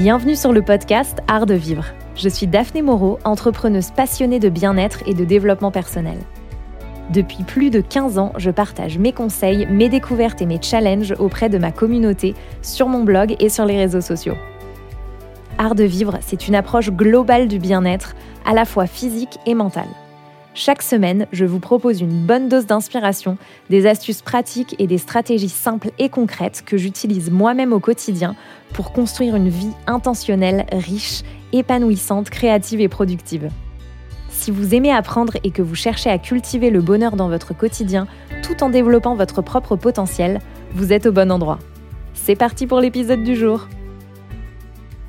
Bienvenue 0.00 0.36
sur 0.36 0.52
le 0.52 0.62
podcast 0.62 1.18
Art 1.26 1.44
de 1.44 1.54
vivre. 1.54 1.84
Je 2.14 2.28
suis 2.28 2.46
Daphné 2.46 2.82
Moreau, 2.82 3.18
entrepreneuse 3.24 3.90
passionnée 3.90 4.38
de 4.38 4.48
bien-être 4.48 5.02
et 5.06 5.12
de 5.12 5.24
développement 5.24 5.72
personnel. 5.72 6.18
Depuis 7.12 7.42
plus 7.42 7.70
de 7.70 7.80
15 7.80 8.16
ans, 8.16 8.32
je 8.36 8.52
partage 8.52 8.96
mes 8.96 9.12
conseils, 9.12 9.66
mes 9.66 9.88
découvertes 9.88 10.40
et 10.40 10.46
mes 10.46 10.62
challenges 10.62 11.16
auprès 11.18 11.48
de 11.48 11.58
ma 11.58 11.72
communauté 11.72 12.36
sur 12.62 12.86
mon 12.86 13.02
blog 13.02 13.34
et 13.40 13.48
sur 13.48 13.64
les 13.64 13.76
réseaux 13.76 14.00
sociaux. 14.00 14.36
Art 15.58 15.74
de 15.74 15.82
vivre, 15.82 16.18
c'est 16.20 16.46
une 16.46 16.54
approche 16.54 16.92
globale 16.92 17.48
du 17.48 17.58
bien-être, 17.58 18.14
à 18.46 18.54
la 18.54 18.66
fois 18.66 18.86
physique 18.86 19.40
et 19.46 19.54
mental. 19.56 19.88
Chaque 20.60 20.82
semaine, 20.82 21.28
je 21.30 21.44
vous 21.44 21.60
propose 21.60 22.00
une 22.00 22.26
bonne 22.26 22.48
dose 22.48 22.66
d'inspiration, 22.66 23.38
des 23.70 23.86
astuces 23.86 24.22
pratiques 24.22 24.74
et 24.80 24.88
des 24.88 24.98
stratégies 24.98 25.48
simples 25.48 25.92
et 26.00 26.08
concrètes 26.08 26.64
que 26.66 26.76
j'utilise 26.76 27.30
moi-même 27.30 27.72
au 27.72 27.78
quotidien 27.78 28.34
pour 28.72 28.92
construire 28.92 29.36
une 29.36 29.50
vie 29.50 29.70
intentionnelle, 29.86 30.66
riche, 30.72 31.22
épanouissante, 31.52 32.28
créative 32.28 32.80
et 32.80 32.88
productive. 32.88 33.50
Si 34.30 34.50
vous 34.50 34.74
aimez 34.74 34.90
apprendre 34.90 35.34
et 35.44 35.52
que 35.52 35.62
vous 35.62 35.76
cherchez 35.76 36.10
à 36.10 36.18
cultiver 36.18 36.70
le 36.70 36.80
bonheur 36.80 37.14
dans 37.14 37.28
votre 37.28 37.56
quotidien 37.56 38.08
tout 38.42 38.64
en 38.64 38.68
développant 38.68 39.14
votre 39.14 39.42
propre 39.42 39.76
potentiel, 39.76 40.40
vous 40.74 40.92
êtes 40.92 41.06
au 41.06 41.12
bon 41.12 41.30
endroit. 41.30 41.60
C'est 42.14 42.34
parti 42.34 42.66
pour 42.66 42.80
l'épisode 42.80 43.22
du 43.22 43.36
jour. 43.36 43.68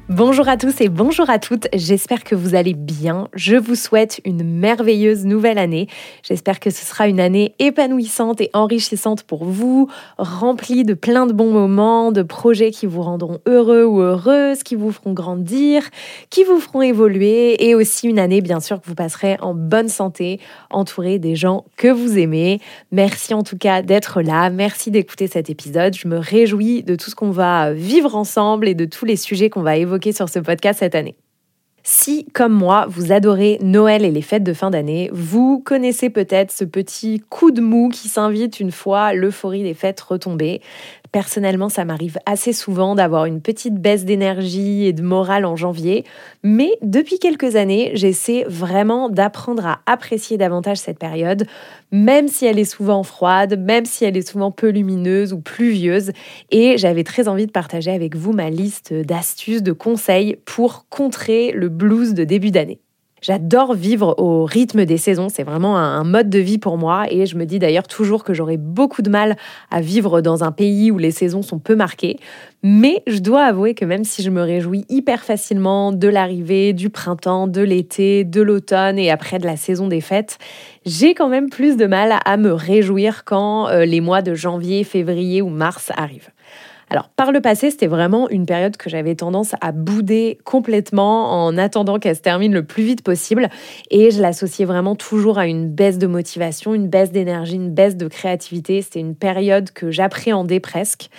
Bonjour 0.09 0.49
à 0.49 0.57
tous 0.57 0.81
et 0.81 0.89
bonjour 0.89 1.29
à 1.29 1.37
toutes, 1.37 1.67
j'espère 1.71 2.23
que 2.23 2.33
vous 2.33 2.55
allez 2.55 2.73
bien. 2.73 3.27
Je 3.35 3.55
vous 3.55 3.75
souhaite 3.75 4.21
une 4.25 4.43
merveilleuse 4.43 5.23
nouvelle 5.23 5.59
année. 5.59 5.85
J'espère 6.27 6.59
que 6.59 6.71
ce 6.71 6.83
sera 6.83 7.07
une 7.07 7.19
année 7.19 7.53
épanouissante 7.59 8.41
et 8.41 8.49
enrichissante 8.53 9.21
pour 9.21 9.45
vous, 9.45 9.87
remplie 10.17 10.83
de 10.83 10.95
plein 10.95 11.27
de 11.27 11.31
bons 11.31 11.51
moments, 11.51 12.11
de 12.11 12.23
projets 12.23 12.71
qui 12.71 12.87
vous 12.87 13.03
rendront 13.03 13.37
heureux 13.45 13.85
ou 13.85 14.01
heureuses, 14.01 14.63
qui 14.63 14.73
vous 14.73 14.91
feront 14.91 15.13
grandir, 15.13 15.83
qui 16.31 16.43
vous 16.43 16.59
feront 16.59 16.81
évoluer 16.81 17.69
et 17.69 17.75
aussi 17.75 18.07
une 18.07 18.17
année 18.17 18.41
bien 18.41 18.61
sûr 18.61 18.81
que 18.81 18.87
vous 18.87 18.95
passerez 18.95 19.37
en 19.41 19.53
bonne 19.53 19.89
santé, 19.89 20.39
entouré 20.71 21.19
des 21.19 21.35
gens 21.35 21.65
que 21.77 21.87
vous 21.87 22.17
aimez. 22.17 22.61
Merci 22.91 23.35
en 23.35 23.43
tout 23.43 23.59
cas 23.59 23.83
d'être 23.83 24.23
là, 24.23 24.49
merci 24.49 24.89
d'écouter 24.89 25.27
cet 25.27 25.51
épisode. 25.51 25.95
Je 25.95 26.07
me 26.07 26.17
réjouis 26.17 26.81
de 26.81 26.95
tout 26.95 27.11
ce 27.11 27.15
qu'on 27.15 27.29
va 27.29 27.73
vivre 27.73 28.15
ensemble 28.15 28.67
et 28.67 28.73
de 28.73 28.85
tous 28.85 29.05
les 29.05 29.15
sujets 29.15 29.51
qu'on 29.51 29.61
va 29.61 29.77
évoquer 29.77 29.98
sur 30.13 30.29
ce 30.29 30.39
podcast 30.39 30.79
cette 30.79 30.95
année. 30.95 31.15
Si, 31.83 32.25
comme 32.33 32.53
moi, 32.53 32.85
vous 32.89 33.11
adorez 33.11 33.57
Noël 33.61 34.03
et 34.03 34.11
les 34.11 34.21
fêtes 34.21 34.43
de 34.43 34.53
fin 34.53 34.69
d'année, 34.69 35.09
vous 35.13 35.59
connaissez 35.59 36.09
peut-être 36.09 36.51
ce 36.51 36.65
petit 36.65 37.21
coup 37.29 37.51
de 37.51 37.61
mou 37.61 37.89
qui 37.89 38.09
s'invite 38.09 38.59
une 38.59 38.71
fois 38.71 39.13
l'euphorie 39.13 39.63
des 39.63 39.73
fêtes 39.73 40.01
retombée. 40.01 40.61
Personnellement, 41.11 41.69
ça 41.69 41.85
m'arrive 41.85 42.19
assez 42.25 42.53
souvent 42.53 42.93
d'avoir 42.93 43.25
une 43.25 43.41
petite 43.41 43.75
baisse 43.75 44.05
d'énergie 44.05 44.85
et 44.85 44.93
de 44.93 45.01
morale 45.01 45.45
en 45.45 45.55
janvier, 45.55 46.05
mais 46.43 46.71
depuis 46.83 47.17
quelques 47.17 47.55
années, 47.55 47.91
j'essaie 47.95 48.45
vraiment 48.47 49.09
d'apprendre 49.09 49.65
à 49.65 49.79
apprécier 49.87 50.37
davantage 50.37 50.77
cette 50.77 50.99
période, 50.99 51.47
même 51.91 52.27
si 52.27 52.45
elle 52.45 52.59
est 52.59 52.65
souvent 52.65 53.03
froide, 53.03 53.59
même 53.59 53.85
si 53.85 54.05
elle 54.05 54.17
est 54.17 54.27
souvent 54.27 54.51
peu 54.51 54.69
lumineuse 54.69 55.33
ou 55.33 55.39
pluvieuse, 55.39 56.11
et 56.51 56.77
j'avais 56.77 57.03
très 57.03 57.27
envie 57.27 57.47
de 57.47 57.51
partager 57.51 57.91
avec 57.91 58.15
vous 58.15 58.33
ma 58.33 58.49
liste 58.49 58.93
d'astuces, 58.93 59.63
de 59.63 59.71
conseils 59.71 60.37
pour 60.45 60.87
contrer 60.89 61.51
le 61.51 61.69
blues 61.69 62.13
de 62.13 62.23
début 62.23 62.51
d'année. 62.51 62.79
J'adore 63.21 63.73
vivre 63.73 64.15
au 64.17 64.45
rythme 64.45 64.85
des 64.85 64.97
saisons, 64.97 65.27
c'est 65.29 65.43
vraiment 65.43 65.77
un 65.77 66.03
mode 66.03 66.29
de 66.29 66.39
vie 66.39 66.57
pour 66.57 66.77
moi 66.77 67.05
et 67.09 67.25
je 67.25 67.35
me 67.37 67.45
dis 67.45 67.59
d'ailleurs 67.59 67.87
toujours 67.87 68.23
que 68.23 68.33
j'aurai 68.33 68.57
beaucoup 68.57 69.01
de 69.01 69.09
mal 69.09 69.35
à 69.71 69.81
vivre 69.81 70.21
dans 70.21 70.43
un 70.43 70.51
pays 70.51 70.91
où 70.91 70.97
les 70.97 71.11
saisons 71.11 71.41
sont 71.41 71.59
peu 71.59 71.75
marquées. 71.75 72.17
Mais 72.63 73.03
je 73.07 73.19
dois 73.19 73.43
avouer 73.43 73.73
que 73.73 73.85
même 73.85 74.03
si 74.03 74.21
je 74.21 74.29
me 74.29 74.41
réjouis 74.41 74.85
hyper 74.89 75.23
facilement 75.23 75.91
de 75.91 76.07
l'arrivée 76.07 76.73
du 76.73 76.89
printemps, 76.89 77.47
de 77.47 77.61
l'été, 77.61 78.23
de 78.23 78.41
l'automne 78.41 78.99
et 78.99 79.11
après 79.11 79.39
de 79.39 79.45
la 79.45 79.55
saison 79.57 79.87
des 79.87 80.01
fêtes, 80.01 80.37
j'ai 80.85 81.13
quand 81.13 81.29
même 81.29 81.49
plus 81.49 81.77
de 81.77 81.85
mal 81.85 82.19
à 82.25 82.37
me 82.37 82.51
réjouir 82.51 83.23
quand 83.25 83.67
euh, 83.69 83.85
les 83.85 84.01
mois 84.01 84.21
de 84.21 84.33
janvier, 84.33 84.83
février 84.83 85.41
ou 85.41 85.49
mars 85.49 85.91
arrivent. 85.95 86.29
Alors, 86.91 87.09
par 87.09 87.31
le 87.31 87.39
passé, 87.39 87.69
c'était 87.69 87.87
vraiment 87.87 88.29
une 88.29 88.47
période 88.47 88.75
que 88.75 88.89
j'avais 88.89 89.13
tendance 89.13 89.53
à 89.61 89.71
bouder 89.71 90.39
complètement 90.43 91.45
en 91.45 91.55
attendant 91.57 91.99
qu'elle 91.99 92.15
se 92.15 92.21
termine 92.21 92.51
le 92.51 92.63
plus 92.63 92.83
vite 92.83 93.03
possible. 93.03 93.49
Et 93.91 94.09
je 94.09 94.21
l'associais 94.21 94.65
vraiment 94.65 94.95
toujours 94.95 95.37
à 95.37 95.45
une 95.45 95.69
baisse 95.69 95.99
de 95.99 96.07
motivation, 96.07 96.73
une 96.73 96.87
baisse 96.87 97.11
d'énergie, 97.11 97.55
une 97.55 97.71
baisse 97.71 97.95
de 97.95 98.07
créativité. 98.07 98.81
C'était 98.81 99.01
une 99.01 99.15
période 99.15 99.69
que 99.71 99.91
j'appréhendais 99.91 100.59
presque. 100.59 101.09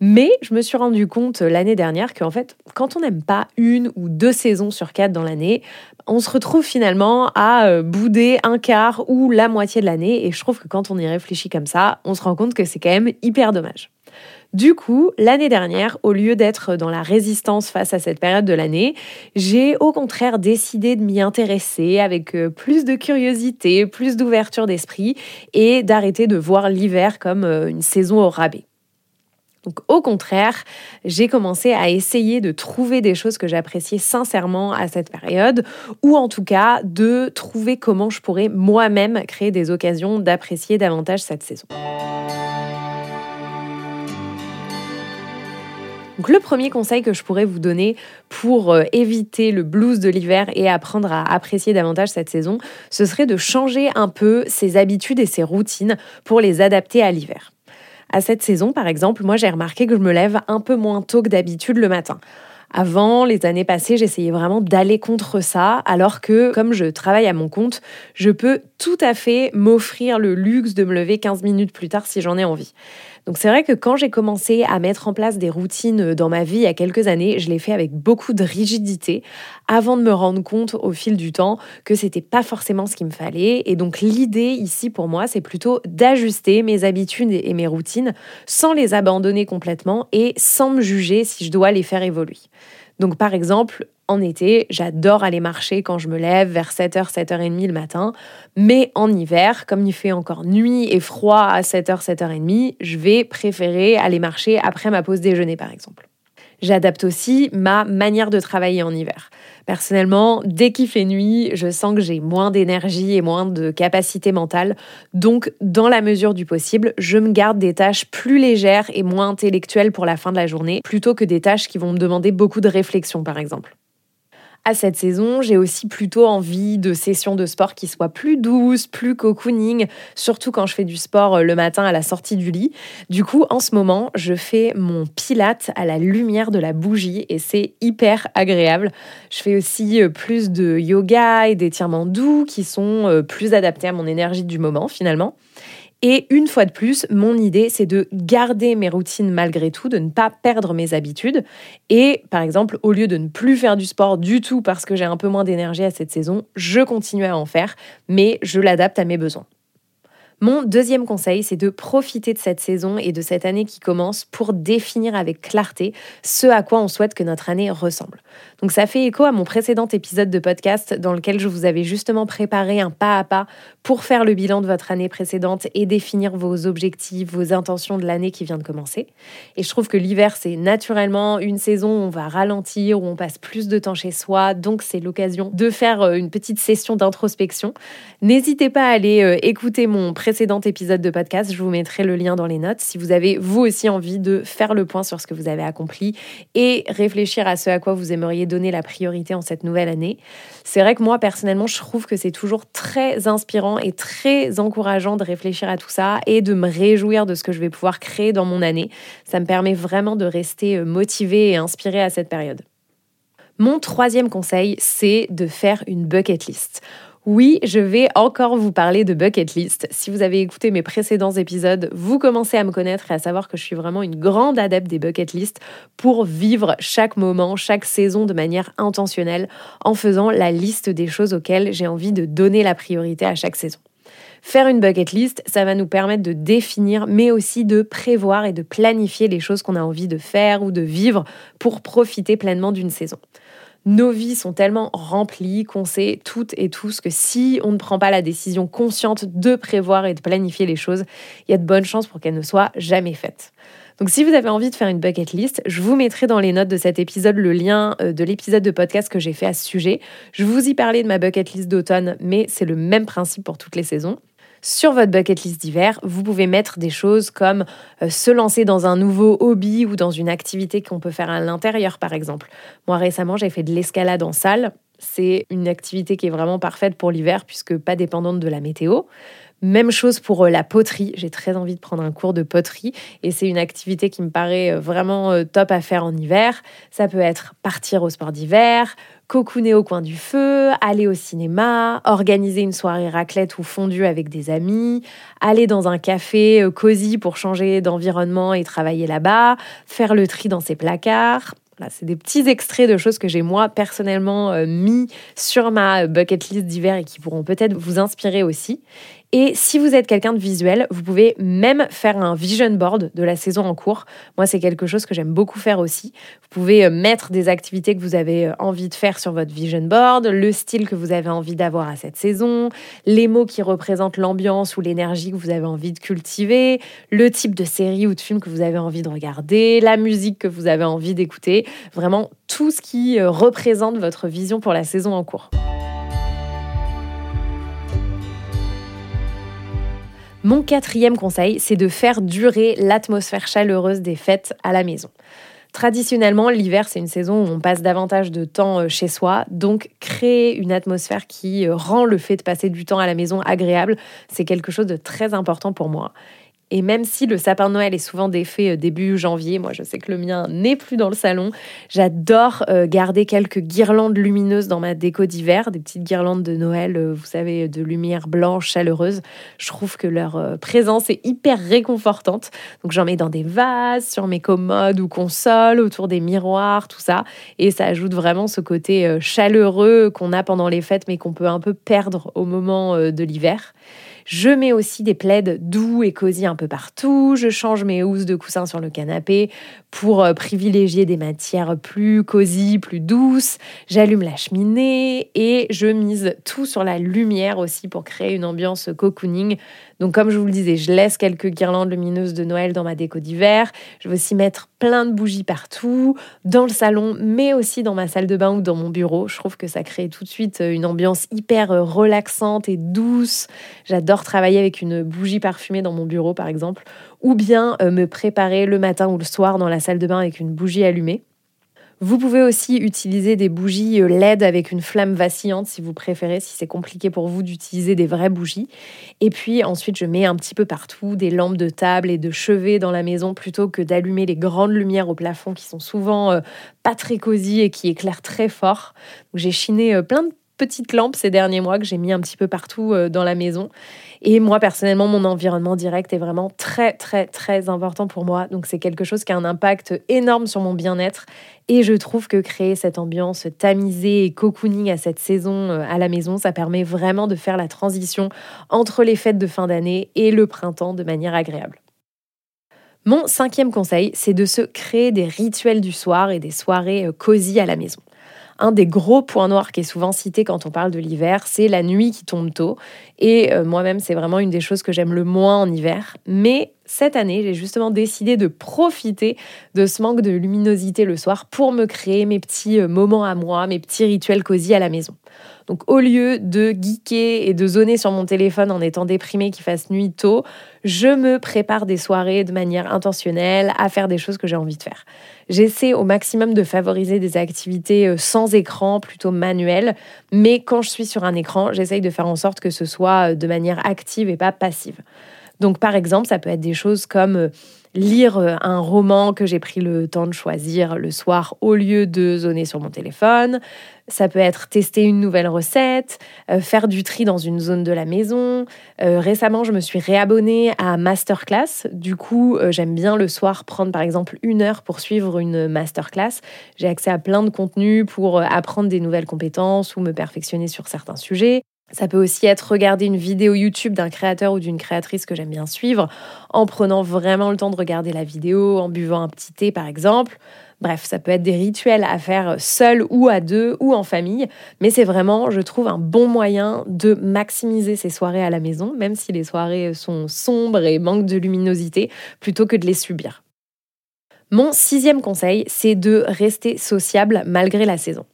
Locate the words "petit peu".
430.34-430.64, 442.20-442.46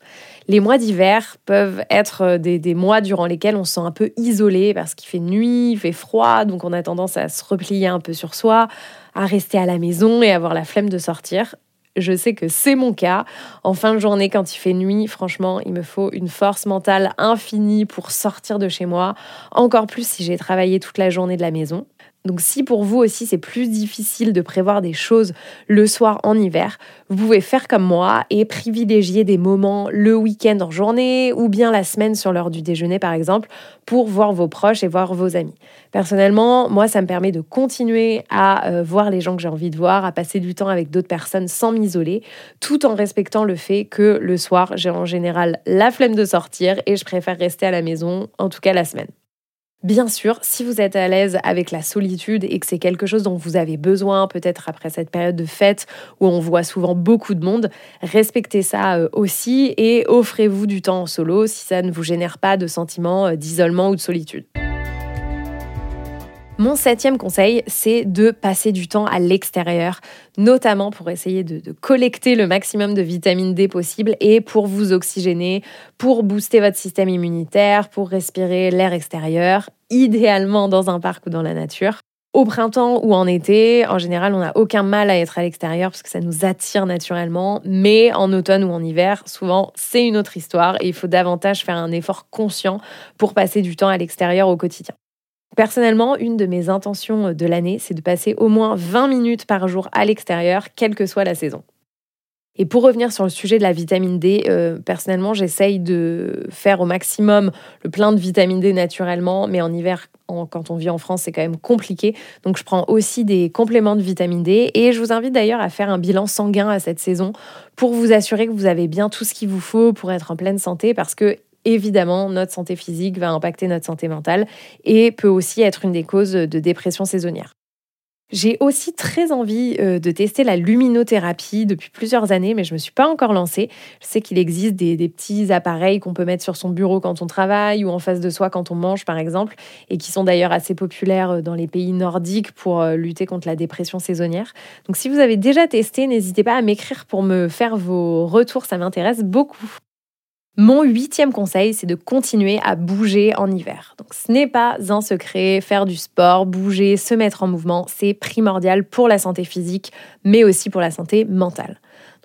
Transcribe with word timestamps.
Les 0.51 0.61
mois 0.61 0.79
d'hiver 0.79 1.37
peuvent 1.45 1.85
être 1.91 2.23
euh, 2.23 2.39
des, 2.39 2.75
mois 2.75 3.03
durant 3.03 3.27
lesquels 3.27 3.55
on 3.55 3.65
se 3.65 3.75
sent 3.75 3.81
un 3.81 3.91
peu 3.91 4.13
isolé 4.17 4.73
parce 4.73 4.95
qu'il 4.95 5.07
fait 5.07 5.19
nuit, 5.19 5.73
il 5.73 5.79
fait 5.79 5.93
froid, 5.93 6.47
donc 6.47 6.65
on 6.65 6.73
a 6.73 6.83
tendance 6.83 7.19
à 7.19 7.29
se 7.29 7.45
replier 7.45 7.87
un 7.87 8.01
peu 8.01 8.15
sur 8.15 8.35
soi, 8.35 8.69
à 9.15 9.27
rester 9.27 9.59
à 9.59 9.67
la 9.67 9.79
maison 9.79 10.23
et 10.23 10.31
avoir 10.31 10.55
la 10.55 10.65
flemme 10.65 10.89
de 10.89 10.97
sortir. 10.97 11.55
Je 11.97 12.17
sais 12.17 12.35
que 12.35 12.49
c'est 12.49 12.77
mon 12.77 12.95
cas. 12.95 13.27
En 13.63 13.75
fin 13.75 13.93
de 13.93 13.99
journée, 13.99 14.31
quand 14.31 14.55
il 14.55 14.59
fait 14.59 14.73
nuit, 14.73 15.07
franchement, 15.07 15.61
il 15.61 15.73
me 15.73 15.83
faut 15.83 16.11
une 16.13 16.29
force 16.29 16.65
mentale 16.65 17.13
infinie 17.19 17.85
pour 17.85 18.11
sortir 18.11 18.59
de 18.59 18.69
chez 18.69 18.87
moi, 18.87 19.15
encore 19.51 19.87
plus 19.87 20.09
si 20.09 20.25
j'ai 20.25 20.39
travaillé 20.39 20.81
toute 20.81 20.97
la 20.97 21.11
journée 21.11 21.37
de 21.37 21.43
la 21.43 21.51
maison. 21.51 21.87
Donc 22.29 22.43
si 22.43 22.63
pour 22.63 22.85
vous 22.85 22.99
aussi 22.99 23.25
c'est 23.25 23.39
plus 23.39 23.71
difficile 23.71 24.35
de 24.35 24.43
prévoir 24.43 24.83
des 24.83 24.93
choses 24.93 25.33
le 25.67 25.87
soir 25.87 26.21
en 26.25 26.39
hiver, 26.39 26.77
vous 27.09 27.17
pouvez 27.17 27.41
faire 27.41 27.67
comme 27.67 27.83
moi 27.83 28.25
et 28.29 28.45
privilégier 28.45 29.25
des 29.25 29.39
moments 29.39 29.89
le 29.91 30.15
week-end 30.15 30.59
en 30.61 30.71
journée 30.71 31.33
ou 31.33 31.49
bien 31.49 31.73
la 31.73 31.85
semaine 31.85 32.15
sur 32.15 32.35
l'heure 32.35 32.51
du 32.51 32.61
déjeuner 32.61 32.99
par 32.99 33.15
exemple 33.15 33.49
pour 33.87 34.09
voir 34.09 34.35
vos 34.35 34.47
proches 34.47 34.85
et 34.85 34.89
voir 34.89 35.15
vos 35.15 35.37
amis. 35.37 35.55
Personnellement, 35.91 36.69
moi 36.69 36.87
ça 36.87 37.01
me 37.01 37.07
permet 37.07 37.33
de 37.33 37.41
continuer 37.41 38.25
à 38.29 38.69
euh, 38.69 38.83
voir 38.83 39.09
les 39.09 39.23
gens 39.23 39.35
que 39.35 39.41
j'ai 39.41 39.49
envie 39.49 39.71
de 39.71 39.79
voir, 39.79 40.05
à 40.05 40.13
passer 40.13 40.39
du 40.39 40.55
temps 40.55 40.69
avec 40.69 40.91
d'autres 40.91 41.09
personnes 41.09 41.49
sans 41.49 41.73
m'isoler, 41.73 42.23
tout 42.61 42.85
en 42.85 42.95
respectant 42.95 43.45
le 43.45 43.57
fait 43.57 43.87
que 43.87 44.19
le 44.21 44.37
soir 44.37 44.77
j'ai 44.77 44.91
en 44.91 45.07
général 45.07 45.61
la 45.65 45.91
flemme 45.91 46.15
de 46.15 46.27
sortir 46.27 46.79
et 46.85 46.97
je 46.97 47.07
préfère 47.07 47.39
rester 47.39 47.65
à 47.65 47.71
la 47.71 47.81
maison, 47.81 48.29
en 48.37 48.51
tout 48.51 48.61
cas 48.61 48.75
la 48.75 48.85
semaine. 48.85 49.09
Bien 49.85 50.09
sûr, 50.09 50.41
si 50.43 50.65
vous 50.65 50.81
êtes 50.81 50.97
à 50.97 51.07
l'aise 51.07 51.39
avec 51.45 51.71
la 51.71 51.83
solitude 51.83 52.43
et 52.43 52.59
que 52.59 52.67
c'est 52.67 52.81
quelque 52.81 53.07
chose 53.07 53.23
dont 53.23 53.37
vous 53.37 53.57
avez 53.57 53.77
besoin, 53.77 54.27
peut-être 54.27 54.69
après 54.69 54.91
cette 54.91 55.09
période 55.09 55.37
de 55.37 55.45
fête 55.45 55.87
où 56.19 56.27
on 56.27 56.41
voit 56.41 56.65
souvent 56.65 56.97
beaucoup 56.97 57.35
de 57.35 57.45
monde, 57.45 57.71
respectez 58.03 58.63
ça 58.63 58.97
euh, 58.97 59.09
aussi 59.13 59.75
et 59.77 60.05
offrez-vous 60.09 60.67
du 60.67 60.83
temps 60.83 61.03
en 61.03 61.07
solo 61.07 61.47
si 61.47 61.65
ça 61.65 61.83
ne 61.83 61.93
vous 61.93 62.03
génère 62.03 62.39
pas 62.39 62.57
de 62.57 62.67
sentiments 62.67 63.29
euh, 63.29 63.37
d'isolement 63.37 63.91
ou 63.91 63.95
de 63.95 64.01
solitude. 64.01 64.47
Mon 66.61 66.75
septième 66.75 67.19
conseil, 67.19 67.63
c'est 67.69 68.05
de 68.05 68.33
passer 68.33 68.73
du 68.73 68.89
temps 68.89 69.07
à 69.07 69.21
l'extérieur, 69.21 70.01
notamment 70.39 70.91
pour 70.91 71.09
essayer 71.09 71.45
de, 71.45 71.71
collecter 71.71 72.35
le 72.35 72.49
maximum 72.49 72.95
de 72.95 73.03
vitamine 73.03 73.55
D 73.55 73.69
possible 73.69 74.17
et 74.19 74.41
pour 74.41 74.67
vous 74.67 74.93
oxygéner, 74.93 75.63
pour 75.99 76.25
booster 76.25 76.59
votre 76.59 76.77
système 76.77 77.09
immunitaire, 77.09 77.89
pour 77.89 78.09
respirer 78.09 78.73
l'air 78.73 78.93
extérieur, 78.93 79.71
idéalement 79.91 80.69
dans 80.69 80.91
un 80.91 80.99
parc 80.99 81.27
ou 81.27 81.31
dans 81.31 81.43
la 81.43 81.55
nature. 81.55 82.01
Au 82.33 82.45
printemps 82.45 83.05
ou 83.05 83.15
en 83.15 83.29
été, 83.29 83.87
en 83.87 83.99
général, 83.99 84.35
on 84.35 84.41
n'a 84.41 84.57
aucun 84.57 84.83
mal 84.83 85.11
à 85.11 85.17
être 85.17 85.39
à 85.39 85.43
l'extérieur 85.43 85.93
parce 85.93 86.03
que 86.03 86.11
ça 86.11 86.19
nous 86.19 86.45
attire 86.45 86.87
naturellement. 86.87 87.61
Mais 87.65 88.13
en 88.13 88.33
automne 88.33 88.65
ou 88.65 88.73
en 88.73 88.83
hiver, 88.83 89.23
souvent, 89.27 89.71
c'est 89.77 90.05
une 90.05 90.17
autre 90.17 90.37
histoire 90.37 90.75
et 90.81 90.89
il 90.89 90.95
faut 90.95 91.07
davantage 91.07 91.65
faire 91.65 91.77
un 91.77 91.93
effort 91.93 92.29
conscient 92.31 92.81
pour 93.17 93.33
passer 93.33 93.63
du 93.63 93.77
temps 93.77 93.89
à 93.89 93.97
l'extérieur 93.97 94.49
au 94.49 94.57
quotidien. 94.57 94.97
Personnellement, 95.59 96.17
une 96.17 96.37
de 96.37 96.47
mes 96.47 96.69
intentions 96.69 97.33
de 97.33 97.47
l'année, 97.47 97.79
c'est 97.81 97.93
de 97.93 98.01
passer 98.01 98.33
au 98.37 98.47
moins 98.47 98.77
20 98.77 99.09
minutes 99.09 99.45
par 99.45 99.67
jour 99.67 99.89
à 99.91 100.05
l'extérieur, 100.05 100.69
quelle 100.77 100.95
que 100.95 101.05
soit 101.05 101.25
la 101.25 101.35
saison. 101.35 101.65
Et 102.55 102.65
pour 102.65 102.85
revenir 102.85 103.11
sur 103.11 103.25
le 103.25 103.31
sujet 103.31 103.59
de 103.59 103.65
la 103.65 103.73
vitamine 103.73 104.21
D, 104.21 104.45
euh, 104.49 104.79
personnellement, 104.79 105.35
j'essaye 105.35 105.81
de 105.81 106.47
faire 106.51 106.81
au 106.81 106.85
maximum 106.85 107.51
le 107.83 107.91
plein 107.91 108.13
de 108.13 108.21
vitamine 108.21 108.61
D 108.61 108.73
naturellement, 108.73 109.49
mais 109.49 109.61
en 109.61 109.73
hiver, 109.73 110.07
quand 110.29 110.71
on 110.71 110.77
vit 110.77 110.91
en 110.91 110.99
France, 110.99 111.23
c'est 111.23 111.33
quand 111.33 111.43
même 111.43 111.57
compliqué. 111.57 112.15
Donc 112.45 112.57
je 112.57 112.63
prends 112.63 112.85
aussi 112.87 113.25
des 113.25 113.51
compléments 113.51 113.97
de 113.97 114.01
vitamine 114.01 114.45
D 114.45 114.71
et 114.75 114.93
je 114.93 115.01
vous 115.01 115.13
invite 115.13 115.35
d'ailleurs 115.35 115.61
à 115.61 115.71
faire 115.71 115.91
un 115.91 115.99
bilan 115.99 116.29
sanguin 116.29 116.69
à 116.69 116.79
cette 116.79 117.01
saison 117.01 117.33
pour 117.75 117.95
vous 117.95 118.13
assurer 118.13 118.47
que 118.47 118.53
vous 118.53 118.67
avez 118.67 118.87
bien 118.87 119.09
tout 119.09 119.25
ce 119.25 119.35
qu'il 119.35 119.49
vous 119.49 119.61
faut 119.61 119.93
pour 119.93 120.13
être 120.13 120.31
en 120.31 120.37
pleine 120.37 120.59
santé 120.59 120.95
parce 120.95 121.17
que 121.17 121.37
évidemment, 121.75 122.29
notre 122.29 122.53
santé 122.53 122.77
physique 122.77 123.19
va 123.19 123.31
impacter 123.31 123.69
notre 123.69 123.87
santé 123.87 124.09
mentale 124.09 124.47
et 124.85 125.13
peut 125.13 125.29
aussi 125.29 125.63
être 125.63 125.85
une 125.85 125.93
des 125.93 126.05
causes 126.05 126.33
de 126.33 126.59
dépression 126.59 127.05
saisonnière. 127.05 127.53
J'ai 128.31 128.59
aussi 128.61 128.93
très 128.93 129.33
envie 129.33 129.77
euh, 129.81 129.99
de 129.99 130.11
tester 130.11 130.45
la 130.45 130.57
luminothérapie 130.57 131.65
depuis 131.65 131.89
plusieurs 131.89 132.31
années, 132.31 132.53
mais 132.53 132.63
je 132.63 132.73
ne 132.73 132.75
me 132.75 132.79
suis 132.79 132.93
pas 132.93 133.09
encore 133.09 133.33
lancée. 133.33 133.71
Je 134.03 134.07
sais 134.07 134.21
qu'il 134.21 134.37
existe 134.37 134.75
des, 134.75 134.99
des, 134.99 135.09
petits 135.09 135.51
appareils 135.51 135.99
qu'on 135.99 136.13
peut 136.13 136.27
mettre 136.27 136.45
sur 136.45 136.55
son 136.55 136.69
bureau 136.69 137.01
quand 137.01 137.23
on 137.23 137.27
travaille 137.27 137.87
ou 137.87 137.89
en 137.89 137.99
face 137.99 138.21
de 138.21 138.29
soi 138.29 138.51
quand 138.51 138.71
on 138.71 138.75
mange, 138.75 139.07
par 139.07 139.17
exemple, 139.17 139.55
et 139.89 139.97
qui 139.97 140.13
sont 140.13 140.25
d'ailleurs 140.25 140.53
assez 140.53 140.75
populaires 140.75 141.31
euh, 141.31 141.41
dans 141.41 141.55
les 141.55 141.69
pays 141.69 141.93
nordiques 141.93 142.53
pour 142.53 142.83
euh, 142.83 142.97
lutter 142.97 143.25
contre 143.25 143.49
la 143.49 143.57
dépression 143.57 143.99
saisonnière. 143.99 144.53
Donc 144.87 144.99
si 144.99 145.09
vous 145.09 145.21
avez 145.21 145.39
déjà 145.39 145.67
testé, 145.67 146.07
n'hésitez 146.07 146.45
pas 146.45 146.55
à 146.55 146.61
m'écrire 146.61 147.07
pour 147.07 147.23
me 147.23 147.49
faire 147.49 147.79
vos 147.79 148.27
retours, 148.27 148.67
ça 148.67 148.77
m'intéresse 148.77 149.25
beaucoup. 149.25 149.79
Mon 150.61 150.83
huitième 150.83 151.33
conseil, 151.33 151.73
c'est 151.73 151.87
de 151.87 151.95
continuer 151.95 152.59
à 152.65 152.75
bouger 152.75 153.33
en 153.37 153.49
hiver. 153.49 153.95
Donc, 153.97 154.13
ce 154.13 154.33
n'est 154.33 154.49
pas 154.49 154.77
un 154.89 155.01
secret, 155.01 155.61
faire 155.61 155.87
du 155.87 155.95
sport, 155.95 156.47
bouger, 156.47 156.97
se 156.97 157.15
mettre 157.15 157.45
en 157.45 157.47
mouvement, 157.47 157.87
c'est 157.89 158.13
primordial 158.13 158.83
pour 158.83 159.07
la 159.07 159.19
santé 159.19 159.45
physique, 159.45 159.93
mais 160.25 160.43
aussi 160.43 160.69
pour 160.69 160.81
la 160.81 160.91
santé 160.91 161.25
mentale. 161.25 161.79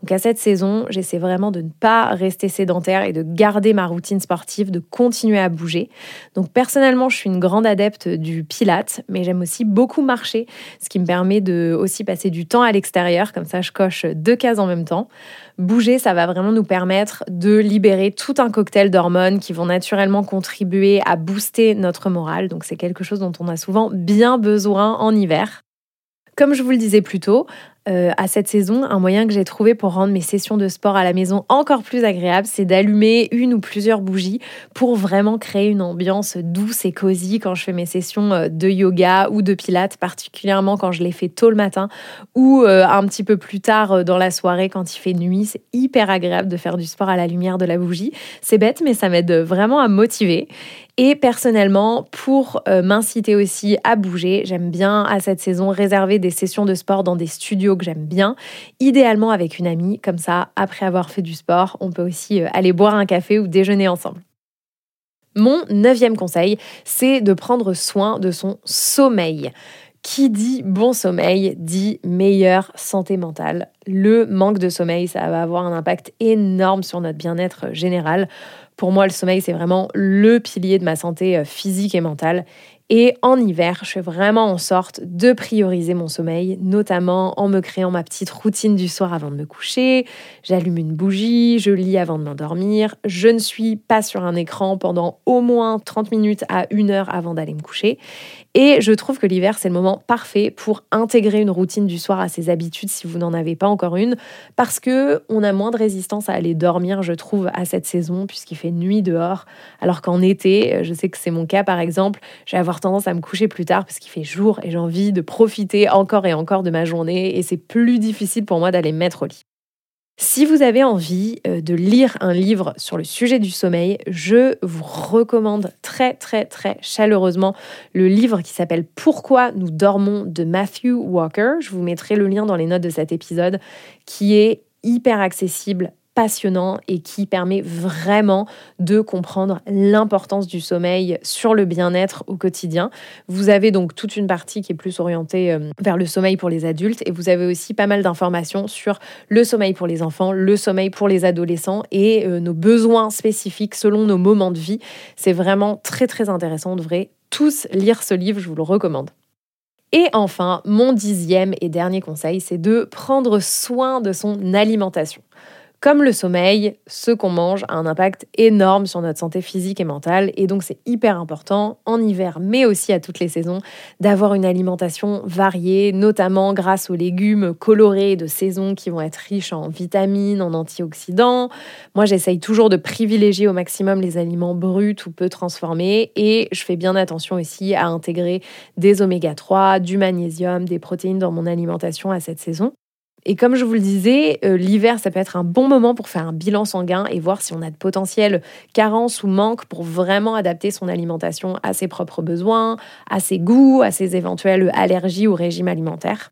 Donc 0.04 0.12
à 0.12 0.18
cette 0.18 0.38
saison, 0.38 0.86
j'essaie 0.90 1.18
vraiment 1.18 1.50
de 1.50 1.62
ne 1.62 1.70
pas 1.70 2.08
rester 2.08 2.50
sédentaire 2.50 3.04
et 3.04 3.14
de 3.14 3.24
garder 3.24 3.74
ma 3.74 3.86
routine 3.86 4.20
sportive, 4.20 4.70
de 4.70 4.80
continuer 4.80 5.40
à 5.40 5.48
bouger. 5.48 5.90
Donc 6.36 6.52
personnellement, 6.52 7.08
je 7.08 7.16
suis 7.16 7.30
une 7.30 7.40
grande 7.40 7.66
adepte 7.66 8.10
du 8.10 8.44
pilate, 8.44 9.00
mais 9.08 9.24
j'aime 9.24 9.40
aussi 9.40 9.64
beaucoup 9.64 10.02
marcher, 10.02 10.46
ce 10.82 10.90
qui 10.90 11.00
me 11.00 11.06
permet 11.06 11.40
de 11.40 11.74
aussi 11.80 12.04
passer 12.04 12.30
du 12.32 12.46
temps 12.46 12.64
à 12.64 12.74
l'extérieur, 12.74 13.32
comme 13.32 13.46
ça 13.46 13.62
je 13.62 13.72
coche 13.72 14.06
deux 14.06 14.36
cases 14.36 14.60
en 14.60 14.68
même 14.68 14.84
temps. 14.84 15.08
Bouger, 15.58 16.00
ça 16.00 16.14
va 16.14 16.26
vraiment 16.26 16.52
nous 16.52 16.66
permettre 16.66 17.24
de 17.30 17.58
libérer 17.58 18.12
tout 18.12 18.34
un 18.40 18.52
cocktail 18.52 18.92
d'hormones 18.92 19.40
qui 19.40 19.54
vont 19.54 19.68
naturellement 19.68 20.24
contribuer 20.24 21.02
à 21.06 21.16
booster 21.16 21.76
notre 21.76 22.10
morale. 22.10 22.50
Donc 22.50 22.66
c'est 22.66 22.76
quelque 22.76 23.06
chose 23.06 23.20
dont 23.20 23.32
on 23.40 23.48
a 23.48 23.56
souvent 23.56 23.90
bien 23.90 24.38
besoin 24.38 24.98
en 24.98 25.16
hiver. 25.16 25.62
Comme 26.36 26.56
je 26.56 26.64
vous 26.64 26.72
le 26.72 26.78
disais 26.78 27.02
plus 27.02 27.20
tôt, 27.20 27.46
euh, 27.90 28.12
à 28.16 28.28
cette 28.28 28.48
saison, 28.48 28.86
un 28.86 29.00
moyen 29.00 29.28
que 29.28 29.34
j'ai 29.34 29.44
trouvé 29.44 29.76
pour 29.76 29.94
rendre 29.94 30.14
mes 30.14 30.22
sessions 30.22 30.56
de 30.56 30.70
sport 30.70 30.96
à 30.96 31.04
la 31.04 31.12
maison 31.12 31.44
encore 31.50 31.84
plus 31.84 32.06
agréables, 32.06 32.48
c'est 32.48 32.64
d'allumer 32.64 33.28
une 33.32 33.54
ou 33.54 33.60
plusieurs 33.60 34.00
bougies 34.00 34.40
pour 34.74 34.96
vraiment 34.96 35.38
créer 35.38 35.68
une 35.68 35.82
ambiance 35.82 36.38
douce 36.38 36.86
et 36.86 36.94
cosy 36.94 37.40
quand 37.40 37.56
je 37.56 37.64
fais 37.64 37.74
mes 37.74 37.86
sessions 37.86 38.32
euh, 38.32 38.48
de 38.48 38.70
yoga 38.70 39.28
ou 39.32 39.42
de 39.42 39.54
pilates, 39.54 39.98
particulièrement 39.98 40.78
quand 40.78 40.94
je 40.94 41.04
les 41.04 41.12
fais 41.12 41.28
tôt 41.28 41.50
le 41.50 41.58
matin 41.58 41.90
ou 42.36 42.64
euh, 42.64 42.86
un 42.86 43.06
petit 43.06 43.24
peu 43.24 43.36
plus 43.36 43.60
tard 43.60 44.06
dans 44.06 44.18
la 44.18 44.32
soirée 44.32 44.70
quand 44.70 44.96
il 44.96 45.00
fait 45.00 45.14
nuit. 45.14 45.46
C'est 45.46 45.64
hyper 45.74 46.10
agréable 46.10 46.48
de 46.48 46.58
faire 46.58 46.78
du 46.78 46.86
sport 46.86 47.10
à 47.10 47.18
la 47.18 47.28
lumière 47.28 47.58
de 47.58 47.66
la 47.66 47.78
bougie. 47.78 48.14
C'est 48.42 48.58
bête, 48.58 48.82
mais 48.84 48.94
ça 48.94 49.10
m'aide 49.10 49.32
vraiment 49.32 49.80
à 49.80 49.90
motiver. 49.90 50.48
Et 50.98 51.16
personnellement, 51.16 52.06
pour 52.12 52.62
m'inciter 52.68 53.36
aussi 53.36 53.78
à 53.84 53.96
bouger, 53.96 54.44
j'aime 54.46 54.70
bien 54.70 55.04
à 55.04 55.20
cette 55.20 55.40
saison 55.40 55.70
réserver 55.70 56.20
des 56.20 56.30
sessions 56.30 56.66
de 56.66 56.76
sport 56.76 57.04
dans 57.04 57.16
des 57.16 57.26
studios 57.26 57.73
que 57.76 57.86
j'aime 57.86 58.06
bien, 58.06 58.36
idéalement 58.80 59.32
avec 59.32 59.60
une 59.60 59.68
amie, 59.68 60.00
comme 60.00 60.18
ça, 60.18 60.50
après 60.56 60.86
avoir 60.86 61.10
fait 61.10 61.22
du 61.22 61.34
sport, 61.34 61.78
on 61.80 61.92
peut 61.92 62.06
aussi 62.06 62.42
euh, 62.42 62.48
aller 62.54 62.74
boire 62.74 62.96
un 62.96 63.06
café 63.06 63.40
ou 63.40 63.48
déjeuner 63.48 63.88
ensemble. 63.88 64.22
Mon 65.36 65.64
neuvième 65.70 66.16
conseil, 66.16 66.58
c'est 66.84 67.22
de 67.22 67.34
prendre 67.34 67.74
soin 67.74 68.20
de 68.20 68.32
son 68.32 68.60
sommeil. 68.66 69.52
Qui 70.04 70.30
dit 70.30 70.64
bon 70.66 70.92
sommeil 70.92 71.56
dit 71.58 72.02
meilleure 72.04 72.74
santé 72.76 73.16
mentale. 73.16 73.70
Le 73.88 74.26
manque 74.26 74.60
de 74.60 74.68
sommeil, 74.68 75.08
ça 75.08 75.30
va 75.30 75.42
avoir 75.42 75.66
un 75.66 75.72
impact 75.72 76.12
énorme 76.20 76.84
sur 76.84 77.00
notre 77.00 77.18
bien-être 77.18 77.68
général. 77.72 78.28
Pour 78.76 78.92
moi, 78.92 79.06
le 79.06 79.14
sommeil, 79.14 79.40
c'est 79.40 79.54
vraiment 79.54 79.88
le 79.94 80.40
pilier 80.40 80.78
de 80.78 80.84
ma 80.84 80.98
santé 80.98 81.38
euh, 81.38 81.46
physique 81.46 81.96
et 81.96 82.02
mentale. 82.02 82.46
Et 82.90 83.16
en 83.22 83.38
hiver, 83.38 83.80
je 83.84 83.92
fais 83.92 84.02
vraiment 84.02 84.46
en 84.46 84.58
sorte 84.58 85.00
de 85.04 85.32
prioriser 85.32 85.94
mon 85.94 86.10
sommeil, 86.10 86.60
notamment 86.62 87.34
en 87.40 87.48
me 87.48 87.62
créant 87.62 87.92
ma 87.92 88.04
petite 88.04 88.30
routine 88.30 88.76
du 88.76 88.88
soir 88.90 89.14
avant 89.14 89.32
de 89.32 89.36
me 89.36 89.46
coucher. 89.46 90.06
J'allume 90.44 90.78
une 90.78 90.94
bougie, 90.94 91.60
je 91.60 91.72
lis 91.72 91.98
avant 91.98 92.20
de 92.20 92.24
m'endormir. 92.24 92.96
Je 93.06 93.30
ne 93.30 93.40
suis 93.40 93.78
pas 93.78 94.02
sur 94.02 94.24
un 94.26 94.36
écran 94.36 94.78
pendant 94.78 95.20
au 95.26 95.40
moins 95.40 95.80
30 95.80 96.12
minutes 96.12 96.44
à 96.50 96.68
une 96.72 96.92
heure 96.92 97.14
avant 97.14 97.34
d'aller 97.34 97.54
me 97.54 97.62
coucher. 97.62 98.00
Et 98.56 98.82
je 98.82 98.92
trouve 98.92 99.18
que 99.18 99.26
l'hiver, 99.26 99.58
c'est 99.58 99.68
le 99.68 99.74
moment 99.74 100.04
parfait 100.06 100.52
pour 100.52 100.84
intégrer 100.92 101.42
une 101.42 101.50
routine 101.50 101.88
du 101.88 101.98
soir 101.98 102.20
à 102.20 102.30
ses 102.30 102.52
habitudes 102.52 102.90
si 102.90 103.08
vous 103.08 103.18
n'en 103.18 103.34
avez 103.34 103.56
pas 103.56 103.68
encore 103.68 103.96
une, 103.96 104.16
parce 104.56 104.80
que 104.80 105.24
on 105.28 105.42
a 105.42 105.54
moins 105.54 105.72
de 105.72 105.78
résistance 105.78 106.30
à 106.30 106.34
aller 106.34 106.54
dormir, 106.54 107.02
je 107.02 107.14
trouve, 107.14 107.50
à 107.54 107.66
cette 107.66 107.88
saison, 107.88 108.28
puisqu'il 108.28 108.56
fait 108.56 108.72
nuit 108.72 109.02
dehors. 109.02 109.46
Alors 109.82 110.02
qu'en 110.02 110.22
été, 110.22 110.84
je 110.84 110.94
sais 110.94 111.10
que 111.10 111.18
c'est 111.18 111.32
mon 111.32 111.48
cas 111.48 111.64
par 111.64 111.80
exemple, 111.80 112.20
je 112.46 112.52
vais 112.56 112.60
avoir 112.60 112.80
tendance 112.80 113.08
à 113.08 113.14
me 113.14 113.22
coucher 113.22 113.48
plus 113.48 113.66
tard 113.66 113.86
parce 113.86 113.98
qu'il 113.98 114.12
fait 114.12 114.24
jour 114.24 114.60
et 114.64 114.70
j'ai 114.70 114.78
envie 114.78 115.12
de 115.12 115.22
profiter 115.22 115.90
encore 115.90 116.26
et 116.28 116.34
encore 116.34 116.62
de 116.64 116.70
ma 116.70 116.86
journée 116.86 117.38
et 117.38 117.42
c'est 117.42 117.58
plus 117.58 117.98
difficile 117.98 118.46
pour 118.46 118.60
moi 118.60 118.72
d'aller 118.72 118.92
me 118.92 119.00
mettre 119.00 119.24
au 119.24 119.26
lit. 119.26 119.46
Si 120.18 120.46
vous 120.46 120.62
avez 120.62 120.84
envie 120.84 121.40
euh, 121.48 121.60
de 121.60 121.74
lire 121.74 122.18
un 122.22 122.34
livre 122.34 122.74
sur 122.78 122.98
le 122.98 123.04
sujet 123.04 123.40
du 123.40 123.50
sommeil, 123.50 123.98
je 124.08 124.56
vous 124.62 124.84
recommande 124.84 125.72
très 125.82 126.14
très 126.14 126.46
très 126.46 126.78
chaleureusement 126.82 127.56
le 127.94 128.08
livre 128.08 128.42
qui 128.42 128.54
s'appelle 128.54 128.86
Pourquoi 128.86 129.52
nous 129.54 129.72
dormons 129.72 130.24
de 130.26 130.44
Matthew 130.44 130.94
Walker. 130.94 131.54
Je 131.62 131.72
vous 131.72 131.82
mettrai 131.82 132.16
le 132.16 132.28
lien 132.28 132.46
dans 132.46 132.56
les 132.56 132.68
notes 132.68 132.84
de 132.84 132.92
cet 132.92 133.12
épisode 133.12 133.60
qui 134.06 134.36
est 134.36 134.62
hyper 134.84 135.20
accessible, 135.20 135.94
passionnant 136.16 136.80
et 136.88 137.00
qui 137.00 137.26
permet 137.26 137.62
vraiment 137.62 138.48
de 138.80 139.02
comprendre 139.02 139.62
l'importance 139.68 140.48
du 140.48 140.62
sommeil 140.62 141.18
sur 141.24 141.54
le 141.54 141.66
bien-être 141.66 142.24
au 142.28 142.36
quotidien. 142.36 142.90
Vous 143.28 143.50
avez 143.50 143.72
donc 143.72 143.96
toute 143.96 144.16
une 144.16 144.28
partie 144.28 144.62
qui 144.62 144.72
est 144.72 144.76
plus 144.76 145.00
orientée 145.00 145.52
euh, 145.52 145.72
vers 145.80 145.98
le 145.98 146.06
sommeil 146.06 146.38
pour 146.38 146.50
les 146.50 146.66
adultes 146.66 147.02
et 147.06 147.12
vous 147.12 147.30
avez 147.30 147.46
aussi 147.46 147.74
pas 147.74 147.88
mal 147.88 148.04
d'informations 148.04 148.68
sur 148.68 149.00
le 149.30 149.44
sommeil 149.44 149.74
pour 149.74 149.88
les 149.88 150.02
enfants, 150.04 150.32
le 150.32 150.56
sommeil 150.58 150.90
pour 150.90 151.08
les 151.08 151.26
adolescents 151.26 151.84
et 151.92 152.26
euh, 152.26 152.40
nos 152.40 152.54
besoins 152.54 153.10
spécifiques 153.10 153.76
selon 153.76 154.06
nos 154.06 154.18
moments 154.18 154.52
de 154.52 154.60
vie. 154.60 154.80
C'est 155.16 155.34
vraiment 155.34 155.78
très 155.84 156.08
très 156.08 156.30
intéressant. 156.30 156.74
On 156.74 156.76
devrait 156.76 157.10
tous 157.30 157.68
lire 157.72 158.04
ce 158.04 158.14
livre, 158.14 158.40
je 158.40 158.48
vous 158.48 158.56
le 158.56 158.62
recommande. 158.62 159.10
Et 159.92 160.08
enfin, 160.14 160.62
mon 160.66 160.92
dixième 160.92 161.54
et 161.62 161.70
dernier 161.70 162.02
conseil, 162.02 162.42
c'est 162.42 162.58
de 162.58 162.84
prendre 162.84 163.40
soin 163.40 164.02
de 164.02 164.12
son 164.12 164.54
alimentation. 164.56 165.22
Comme 165.84 166.02
le 166.02 166.14
sommeil, 166.14 166.78
ce 166.88 167.12
qu'on 167.12 167.30
mange 167.30 167.66
a 167.68 167.76
un 167.76 167.86
impact 167.86 168.26
énorme 168.38 168.86
sur 168.86 169.02
notre 169.02 169.20
santé 169.20 169.42
physique 169.42 169.82
et 169.82 169.84
mentale 169.84 170.32
et 170.38 170.48
donc 170.48 170.64
c'est 170.64 170.78
hyper 170.86 171.20
important 171.20 171.78
en 171.86 172.02
hiver 172.02 172.38
mais 172.40 172.64
aussi 172.64 172.94
à 172.94 173.02
toutes 173.02 173.20
les 173.20 173.28
saisons 173.28 173.60
d'avoir 174.00 174.34
une 174.34 174.46
alimentation 174.46 175.24
variée, 175.26 175.92
notamment 175.92 176.54
grâce 176.54 176.90
aux 176.90 176.96
légumes 176.96 177.54
colorés 177.54 178.16
de 178.16 178.28
saison 178.28 178.76
qui 178.76 178.92
vont 178.92 179.02
être 179.02 179.18
riches 179.18 179.52
en 179.52 179.68
vitamines, 179.68 180.42
en 180.42 180.54
antioxydants. 180.54 181.50
Moi 181.96 182.06
j'essaye 182.06 182.40
toujours 182.40 182.70
de 182.70 182.78
privilégier 182.78 183.50
au 183.50 183.54
maximum 183.54 184.00
les 184.00 184.18
aliments 184.18 184.56
bruts 184.56 184.96
ou 185.06 185.12
peu 185.12 185.28
transformés 185.28 186.14
et 186.16 186.48
je 186.54 186.64
fais 186.64 186.78
bien 186.78 186.96
attention 186.96 187.36
aussi 187.36 187.76
à 187.76 187.88
intégrer 187.88 188.42
des 188.78 189.02
oméga 189.02 189.36
3, 189.36 189.80
du 189.80 189.98
magnésium, 189.98 190.64
des 190.64 190.80
protéines 190.80 191.20
dans 191.20 191.32
mon 191.34 191.46
alimentation 191.46 192.10
à 192.10 192.22
cette 192.22 192.40
saison. 192.40 192.72
Et 193.26 193.36
comme 193.36 193.56
je 193.56 193.64
vous 193.64 193.74
le 193.74 193.80
disais, 193.80 194.40
euh, 194.44 194.58
l'hiver, 194.58 195.00
ça 195.00 195.12
peut 195.12 195.20
être 195.20 195.38
un 195.38 195.44
bon 195.44 195.68
moment 195.68 195.96
pour 195.96 196.10
faire 196.10 196.28
un 196.28 196.34
bilan 196.34 196.66
sanguin 196.66 197.06
et 197.06 197.20
voir 197.20 197.42
si 197.42 197.54
on 197.54 197.62
a 197.62 197.72
de 197.72 197.76
potentielles 197.76 198.42
carences 198.74 199.24
ou 199.24 199.28
manques 199.28 199.66
pour 199.66 199.84
vraiment 199.84 200.36
adapter 200.36 200.72
son 200.72 200.88
alimentation 200.88 201.58
à 201.64 201.74
ses 201.74 201.88
propres 201.88 202.22
besoins, 202.22 202.78
à 203.10 203.20
ses 203.20 203.40
goûts, 203.40 203.82
à 203.82 203.92
ses 203.92 204.16
éventuelles 204.16 204.72
allergies 204.74 205.28
ou 205.28 205.36
régimes 205.36 205.70
alimentaires. 205.70 206.32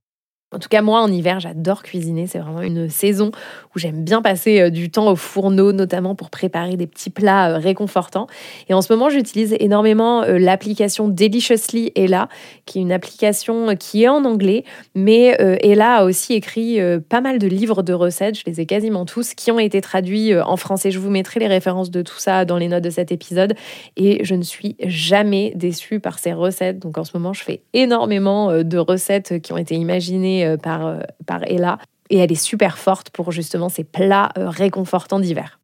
En 0.54 0.60
tout 0.60 0.68
cas, 0.68 0.82
moi, 0.82 1.02
en 1.02 1.10
hiver, 1.10 1.40
j'adore 1.40 1.82
cuisiner. 1.82 2.28
C'est 2.28 2.40
vraiment 2.40 2.62
une 2.62 2.90
saison 2.90 3.32
où 3.74 3.80
j'aime 3.80 4.04
bien 4.04 4.22
passer 4.22 4.60
euh, 4.60 4.70
du 4.70 4.92
temps 4.92 5.10
au 5.10 5.16
fourneau, 5.16 5.72
notamment 5.72 6.14
pour 6.14 6.30
préparer 6.30 6.76
des 6.76 6.88
petits 6.88 7.10
plats 7.10 7.52
euh, 7.52 7.58
réconfortants. 7.58 8.28
Et 8.68 8.74
en 8.74 8.82
ce 8.82 8.92
moment, 8.92 9.10
j'utilise 9.10 9.56
énormément 9.62 10.24
euh, 10.24 10.38
l'application 10.38 11.08
Deliciously 11.08 11.94
Ella, 11.96 12.28
qui 12.66 12.80
est 12.80 12.82
une 12.82 12.92
application 12.92 13.78
qui 13.78 14.04
est 14.04 14.10
en 14.10 14.26
anglais, 14.26 14.66
mais 14.94 15.38
Ella 15.62 15.96
a 15.98 16.04
aussi 16.04 16.34
écrit 16.34 16.80
pas 17.10 17.22
mal 17.22 17.40
de 17.40 17.48
livres 17.48 17.82
de 17.82 17.94
recettes. 17.94 18.38
Je 18.38 18.44
les 18.46 18.62
ai 18.62 18.66
quasiment 18.66 19.06
tous 19.06 19.34
qui 19.34 19.52
ont 19.52 19.60
été 19.60 19.82
traduits 19.82 20.38
en 20.38 20.58
français. 20.58 20.92
Je 20.92 21.00
vous 21.00 21.10
mettrai 21.10 21.40
les 21.40 21.48
références 21.48 21.92
de 21.92 22.02
tout 22.02 22.18
ça 22.18 22.46
dans 22.46 22.58
les 22.58 22.68
notes 22.68 22.84
de 22.84 22.90
cet 22.90 23.12
épisode. 23.12 23.56
Et 23.98 24.24
je 24.24 24.36
ne 24.36 24.44
suis 24.44 24.76
jamais 24.86 25.54
déçue 25.56 26.00
par 26.00 26.20
ces 26.20 26.34
recettes. 26.34 26.80
Donc 26.80 26.98
en 26.98 27.04
ce 27.04 27.16
moment, 27.16 27.34
je 27.34 27.44
fais 27.44 27.62
énormément 27.74 28.64
de 28.64 28.78
recettes 28.78 29.42
qui 29.42 29.54
ont 29.54 29.58
été 29.58 29.76
imaginées 29.76 30.41
euh, 30.46 30.58
par, 30.58 30.86
euh, 30.86 31.00
par 31.26 31.44
Ella. 31.44 31.78
Et 32.10 32.18
elle 32.18 32.32
est 32.32 32.36
super 32.36 32.78
forte 32.78 33.10
pour 33.10 33.32
justement 33.32 33.70
ces 33.70 33.84
plats 33.84 34.30
euh, 34.38 34.50
réconfortants 34.50 35.20
d'hiver. 35.20 35.60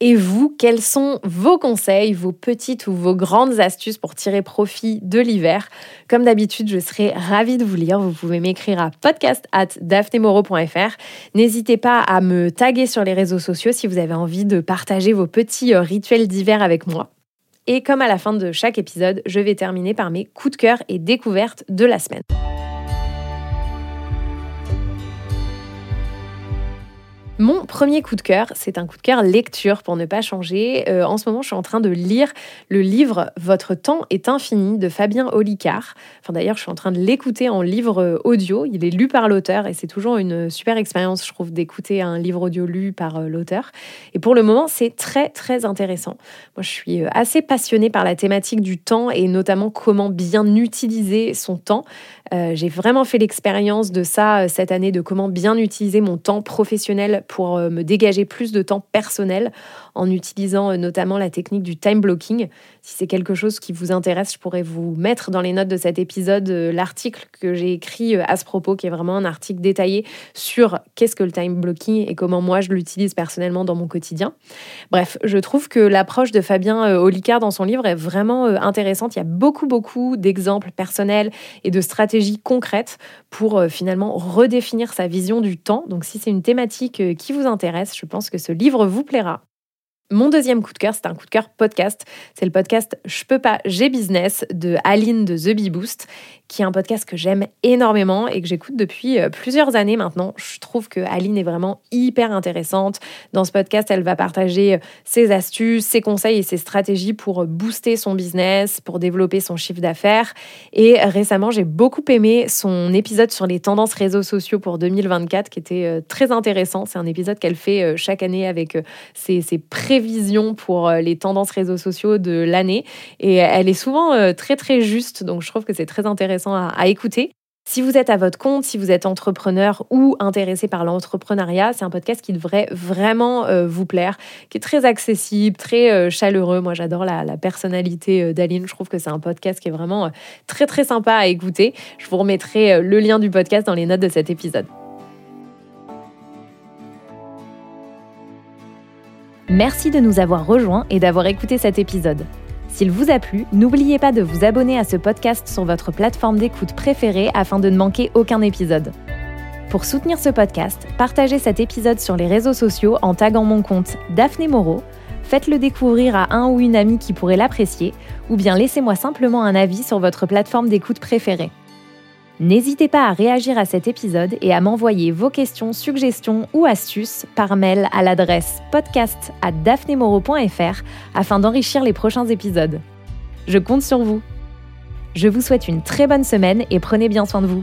Et 0.00 0.16
vous, 0.16 0.52
quels 0.58 0.80
sont 0.80 1.20
vos 1.22 1.58
conseils, 1.58 2.12
vos 2.12 2.32
petites 2.32 2.88
ou 2.88 2.92
vos 2.92 3.14
grandes 3.14 3.60
astuces 3.60 3.98
pour 3.98 4.16
tirer 4.16 4.42
profit 4.42 4.98
de 5.00 5.20
l'hiver? 5.20 5.68
Comme 6.08 6.24
d'habitude, 6.24 6.68
je 6.68 6.80
serai 6.80 7.10
ravie 7.10 7.56
de 7.56 7.64
vous 7.64 7.76
lire. 7.76 8.00
Vous 8.00 8.10
pouvez 8.10 8.40
m'écrire 8.40 8.80
à 8.80 8.90
podcast 9.00 9.46
at 9.52 9.68
N'hésitez 11.36 11.76
pas 11.76 12.00
à 12.00 12.20
me 12.20 12.50
taguer 12.50 12.88
sur 12.88 13.04
les 13.04 13.12
réseaux 13.12 13.38
sociaux 13.38 13.70
si 13.70 13.86
vous 13.86 13.98
avez 13.98 14.14
envie 14.14 14.44
de 14.44 14.60
partager 14.60 15.12
vos 15.12 15.28
petits 15.28 15.76
rituels 15.76 16.26
d'hiver 16.26 16.62
avec 16.62 16.88
moi. 16.88 17.12
Et 17.68 17.84
comme 17.84 18.02
à 18.02 18.08
la 18.08 18.18
fin 18.18 18.32
de 18.32 18.50
chaque 18.50 18.78
épisode, 18.78 19.22
je 19.24 19.38
vais 19.38 19.54
terminer 19.54 19.94
par 19.94 20.10
mes 20.10 20.24
coups 20.24 20.52
de 20.52 20.56
cœur 20.56 20.82
et 20.88 20.98
découvertes 20.98 21.64
de 21.68 21.84
la 21.84 22.00
semaine. 22.00 22.22
Mon 27.42 27.66
premier 27.66 28.02
coup 28.02 28.14
de 28.14 28.20
cœur, 28.20 28.46
c'est 28.54 28.78
un 28.78 28.86
coup 28.86 28.96
de 28.96 29.02
cœur 29.02 29.24
lecture 29.24 29.82
pour 29.82 29.96
ne 29.96 30.06
pas 30.06 30.20
changer. 30.20 30.88
Euh, 30.88 31.04
en 31.04 31.18
ce 31.18 31.28
moment, 31.28 31.42
je 31.42 31.48
suis 31.48 31.56
en 31.56 31.62
train 31.62 31.80
de 31.80 31.88
lire 31.88 32.32
le 32.68 32.82
livre 32.82 33.32
Votre 33.36 33.74
temps 33.74 34.02
est 34.10 34.28
infini 34.28 34.78
de 34.78 34.88
Fabien 34.88 35.26
Olicard. 35.26 35.94
Enfin, 36.20 36.34
d'ailleurs, 36.34 36.56
je 36.56 36.62
suis 36.62 36.70
en 36.70 36.76
train 36.76 36.92
de 36.92 37.00
l'écouter 37.00 37.48
en 37.48 37.60
livre 37.60 38.00
euh, 38.00 38.18
audio. 38.22 38.64
Il 38.64 38.84
est 38.84 38.90
lu 38.90 39.08
par 39.08 39.28
l'auteur 39.28 39.66
et 39.66 39.74
c'est 39.74 39.88
toujours 39.88 40.18
une 40.18 40.50
super 40.50 40.76
expérience, 40.76 41.26
je 41.26 41.32
trouve, 41.32 41.52
d'écouter 41.52 42.00
un 42.00 42.16
livre 42.16 42.42
audio 42.42 42.64
lu 42.64 42.92
par 42.92 43.16
euh, 43.16 43.26
l'auteur. 43.26 43.72
Et 44.14 44.20
pour 44.20 44.36
le 44.36 44.44
moment, 44.44 44.68
c'est 44.68 44.94
très, 44.94 45.28
très 45.28 45.64
intéressant. 45.64 46.18
Moi, 46.56 46.62
je 46.62 46.70
suis 46.70 47.02
assez 47.10 47.42
passionnée 47.42 47.90
par 47.90 48.04
la 48.04 48.14
thématique 48.14 48.60
du 48.60 48.78
temps 48.78 49.10
et 49.10 49.26
notamment 49.26 49.68
comment 49.70 50.10
bien 50.10 50.46
utiliser 50.54 51.34
son 51.34 51.56
temps. 51.56 51.84
J'ai 52.54 52.68
vraiment 52.68 53.04
fait 53.04 53.18
l'expérience 53.18 53.92
de 53.92 54.02
ça 54.02 54.48
cette 54.48 54.72
année, 54.72 54.90
de 54.90 55.02
comment 55.02 55.28
bien 55.28 55.56
utiliser 55.56 56.00
mon 56.00 56.16
temps 56.16 56.42
professionnel 56.42 57.24
pour 57.28 57.56
euh, 57.56 57.70
me 57.70 57.82
dégager 57.82 58.24
plus 58.24 58.52
de 58.52 58.62
temps 58.62 58.84
personnel 58.92 59.52
en 59.94 60.10
utilisant 60.10 60.70
euh, 60.70 60.76
notamment 60.76 61.18
la 61.18 61.30
technique 61.30 61.62
du 61.62 61.76
time 61.76 62.00
blocking. 62.00 62.48
Si 62.84 62.96
c'est 62.96 63.06
quelque 63.06 63.34
chose 63.34 63.60
qui 63.60 63.72
vous 63.72 63.92
intéresse, 63.92 64.32
je 64.32 64.38
pourrais 64.38 64.64
vous 64.64 64.96
mettre 64.96 65.30
dans 65.30 65.40
les 65.40 65.52
notes 65.52 65.68
de 65.68 65.76
cet 65.76 66.00
épisode 66.00 66.50
euh, 66.50 66.72
l'article 66.72 67.28
que 67.40 67.54
j'ai 67.54 67.74
écrit 67.74 68.16
à 68.16 68.36
ce 68.36 68.44
propos, 68.44 68.74
qui 68.74 68.88
est 68.88 68.90
vraiment 68.90 69.16
un 69.16 69.24
article 69.24 69.60
détaillé 69.60 70.04
sur 70.34 70.80
qu'est-ce 70.96 71.14
que 71.14 71.22
le 71.22 71.30
time 71.30 71.60
blocking 71.60 72.08
et 72.08 72.16
comment 72.16 72.40
moi 72.40 72.60
je 72.60 72.70
l'utilise 72.70 73.14
personnellement 73.14 73.64
dans 73.64 73.76
mon 73.76 73.86
quotidien. 73.86 74.34
Bref, 74.90 75.16
je 75.22 75.38
trouve 75.38 75.68
que 75.68 75.78
l'approche 75.78 76.32
de 76.32 76.40
Fabien 76.40 76.98
Olicard 76.98 77.38
dans 77.38 77.52
son 77.52 77.62
livre 77.62 77.86
est 77.86 77.94
vraiment 77.94 78.46
intéressante. 78.46 79.14
Il 79.14 79.20
y 79.20 79.22
a 79.22 79.24
beaucoup, 79.24 79.68
beaucoup 79.68 80.16
d'exemples 80.16 80.72
personnels 80.72 81.30
et 81.62 81.70
de 81.70 81.80
stratégies 81.80 82.38
concrètes 82.38 82.98
pour 83.30 83.62
finalement 83.68 84.16
redéfinir 84.16 84.92
sa 84.92 85.06
vision 85.06 85.40
du 85.40 85.56
temps. 85.56 85.84
Donc 85.88 86.04
si 86.04 86.18
c'est 86.18 86.30
une 86.30 86.42
thématique 86.42 87.16
qui 87.16 87.32
vous 87.32 87.46
intéresse, 87.46 87.96
je 87.96 88.06
pense 88.06 88.28
que 88.28 88.38
ce 88.38 88.50
livre 88.50 88.86
vous 88.86 89.04
plaira. 89.04 89.42
Mon 90.12 90.28
deuxième 90.28 90.62
coup 90.62 90.74
de 90.74 90.78
cœur, 90.78 90.92
c'est 90.92 91.06
un 91.06 91.14
coup 91.14 91.24
de 91.24 91.30
cœur 91.30 91.48
podcast. 91.48 92.04
C'est 92.34 92.44
le 92.44 92.50
podcast 92.52 92.98
Je 93.06 93.24
peux 93.24 93.38
pas, 93.38 93.60
j'ai 93.64 93.88
business 93.88 94.44
de 94.52 94.76
Aline 94.84 95.24
de 95.24 95.38
The 95.38 95.56
Bee 95.56 95.70
Boost, 95.70 96.06
qui 96.48 96.60
est 96.60 96.66
un 96.66 96.72
podcast 96.72 97.06
que 97.06 97.16
j'aime 97.16 97.46
énormément 97.62 98.28
et 98.28 98.42
que 98.42 98.46
j'écoute 98.46 98.76
depuis 98.76 99.18
euh, 99.18 99.30
plusieurs 99.30 99.74
années 99.74 99.96
maintenant. 99.96 100.34
Je 100.36 100.58
trouve 100.60 100.90
que 100.90 101.00
Aline 101.00 101.38
est 101.38 101.42
vraiment 101.44 101.80
hyper 101.92 102.30
intéressante. 102.30 103.00
Dans 103.32 103.44
ce 103.44 103.52
podcast, 103.52 103.90
elle 103.90 104.02
va 104.02 104.14
partager 104.14 104.74
euh, 104.74 104.78
ses 105.04 105.30
astuces, 105.30 105.86
ses 105.86 106.02
conseils 106.02 106.40
et 106.40 106.42
ses 106.42 106.58
stratégies 106.58 107.14
pour 107.14 107.40
euh, 107.40 107.46
booster 107.46 107.96
son 107.96 108.14
business, 108.14 108.82
pour 108.82 108.98
développer 108.98 109.40
son 109.40 109.56
chiffre 109.56 109.80
d'affaires. 109.80 110.34
Et 110.74 111.02
récemment, 111.02 111.50
j'ai 111.50 111.64
beaucoup 111.64 112.04
aimé 112.10 112.48
son 112.48 112.92
épisode 112.92 113.30
sur 113.30 113.46
les 113.46 113.58
tendances 113.58 113.94
réseaux 113.94 114.22
sociaux 114.22 114.58
pour 114.58 114.76
2024, 114.76 115.48
qui 115.48 115.58
était 115.58 116.02
très 116.06 116.32
intéressant. 116.32 116.84
C'est 116.84 116.98
un 116.98 117.06
épisode 117.06 117.38
qu'elle 117.38 117.56
fait 117.56 117.96
chaque 117.96 118.22
année 118.22 118.46
avec 118.46 118.76
ses, 119.14 119.40
ses 119.40 119.56
prévisions 119.56 120.01
pour 120.56 120.90
les 120.90 121.16
tendances 121.16 121.50
réseaux 121.50 121.76
sociaux 121.76 122.18
de 122.18 122.44
l'année. 122.46 122.84
Et 123.20 123.36
elle 123.36 123.68
est 123.68 123.74
souvent 123.74 124.32
très 124.34 124.56
très 124.56 124.80
juste, 124.80 125.24
donc 125.24 125.42
je 125.42 125.48
trouve 125.48 125.64
que 125.64 125.72
c'est 125.72 125.86
très 125.86 126.06
intéressant 126.06 126.54
à, 126.54 126.86
écouter. 126.86 127.32
Si 127.64 127.80
vous 127.80 127.96
êtes 127.96 128.10
à 128.10 128.16
votre 128.16 128.38
compte, 128.38 128.64
si 128.64 128.76
vous 128.76 128.90
êtes 128.90 129.06
entrepreneur 129.06 129.86
ou 129.90 130.16
intéressé 130.18 130.66
par 130.66 130.84
l'entrepreneuriat, 130.84 131.72
c'est 131.72 131.84
un 131.84 131.90
podcast 131.90 132.20
qui 132.20 132.32
devrait 132.32 132.66
vraiment 132.72 133.46
euh, 133.46 133.68
vous 133.68 133.86
plaire, 133.86 134.18
qui 134.50 134.58
est 134.58 134.60
très 134.60 134.84
accessible, 134.84 135.56
très 135.56 135.92
euh, 135.92 136.10
chaleureux. 136.10 136.60
Moi, 136.60 136.74
j'adore 136.74 137.04
la, 137.04 137.36
personnalité 137.36 138.22
euh, 138.22 138.32
d'Aline. 138.32 138.66
Je 138.66 138.74
trouve 138.74 138.88
que 138.88 138.98
c'est 138.98 139.10
un 139.10 139.20
podcast 139.20 139.60
qui 139.60 139.68
est 139.68 139.72
vraiment 139.72 140.10
très 140.48 140.66
très 140.66 140.84
sympa 140.84 141.14
à 141.14 141.26
écouter. 141.26 141.72
Je 141.98 142.08
vous 142.08 142.16
remettrai 142.16 142.82
le 142.82 142.98
lien 142.98 143.20
du 143.20 143.30
podcast 143.30 143.66
dans 143.66 143.74
les 143.74 143.86
notes 143.86 144.00
de 144.00 144.08
cet 144.08 144.28
épisode. 144.28 144.66
Merci 149.48 149.90
de 149.90 149.98
nous 149.98 150.20
avoir 150.20 150.46
rejoints 150.46 150.86
et 150.88 151.00
d'avoir 151.00 151.26
écouté 151.26 151.58
cet 151.58 151.78
épisode. 151.78 152.24
S'il 152.68 152.90
vous 152.90 153.10
a 153.10 153.18
plu, 153.18 153.44
n'oubliez 153.52 153.98
pas 153.98 154.12
de 154.12 154.22
vous 154.22 154.44
abonner 154.44 154.78
à 154.78 154.84
ce 154.84 154.96
podcast 154.96 155.48
sur 155.48 155.64
votre 155.64 155.90
plateforme 155.90 156.38
d'écoute 156.38 156.74
préférée 156.74 157.28
afin 157.34 157.58
de 157.58 157.68
ne 157.68 157.76
manquer 157.76 158.12
aucun 158.14 158.40
épisode. 158.40 158.92
Pour 159.68 159.84
soutenir 159.84 160.18
ce 160.18 160.28
podcast, 160.28 160.86
partagez 160.96 161.38
cet 161.38 161.58
épisode 161.58 161.98
sur 161.98 162.16
les 162.16 162.28
réseaux 162.28 162.52
sociaux 162.52 162.98
en 163.02 163.14
taguant 163.14 163.44
mon 163.44 163.62
compte 163.62 163.96
Daphné 164.10 164.46
Moreau, 164.46 164.82
faites-le 165.24 165.58
découvrir 165.58 166.14
à 166.14 166.34
un 166.34 166.46
ou 166.48 166.60
une 166.60 166.76
amie 166.76 166.98
qui 166.98 167.12
pourrait 167.12 167.36
l'apprécier, 167.36 167.92
ou 168.30 168.36
bien 168.36 168.56
laissez-moi 168.56 168.94
simplement 168.94 169.42
un 169.42 169.56
avis 169.56 169.82
sur 169.82 169.98
votre 169.98 170.26
plateforme 170.26 170.68
d'écoute 170.68 171.00
préférée. 171.00 171.50
N'hésitez 172.42 172.88
pas 172.88 173.06
à 173.06 173.12
réagir 173.12 173.56
à 173.56 173.64
cet 173.64 173.86
épisode 173.86 174.36
et 174.40 174.52
à 174.52 174.60
m'envoyer 174.60 175.12
vos 175.12 175.30
questions, 175.30 175.72
suggestions 175.72 176.48
ou 176.52 176.66
astuces 176.66 177.24
par 177.36 177.54
mail 177.54 177.88
à 177.92 178.02
l'adresse 178.02 178.60
podcast 178.72 179.32
à 179.42 179.52
afin 181.14 181.38
d'enrichir 181.38 181.84
les 181.84 181.92
prochains 181.92 182.26
épisodes. 182.26 182.80
Je 183.46 183.58
compte 183.58 183.82
sur 183.82 183.98
vous. 183.98 184.20
Je 185.14 185.28
vous 185.28 185.40
souhaite 185.40 185.68
une 185.68 185.82
très 185.82 186.08
bonne 186.08 186.24
semaine 186.24 186.64
et 186.68 186.80
prenez 186.80 187.08
bien 187.08 187.26
soin 187.26 187.42
de 187.42 187.46
vous. 187.46 187.62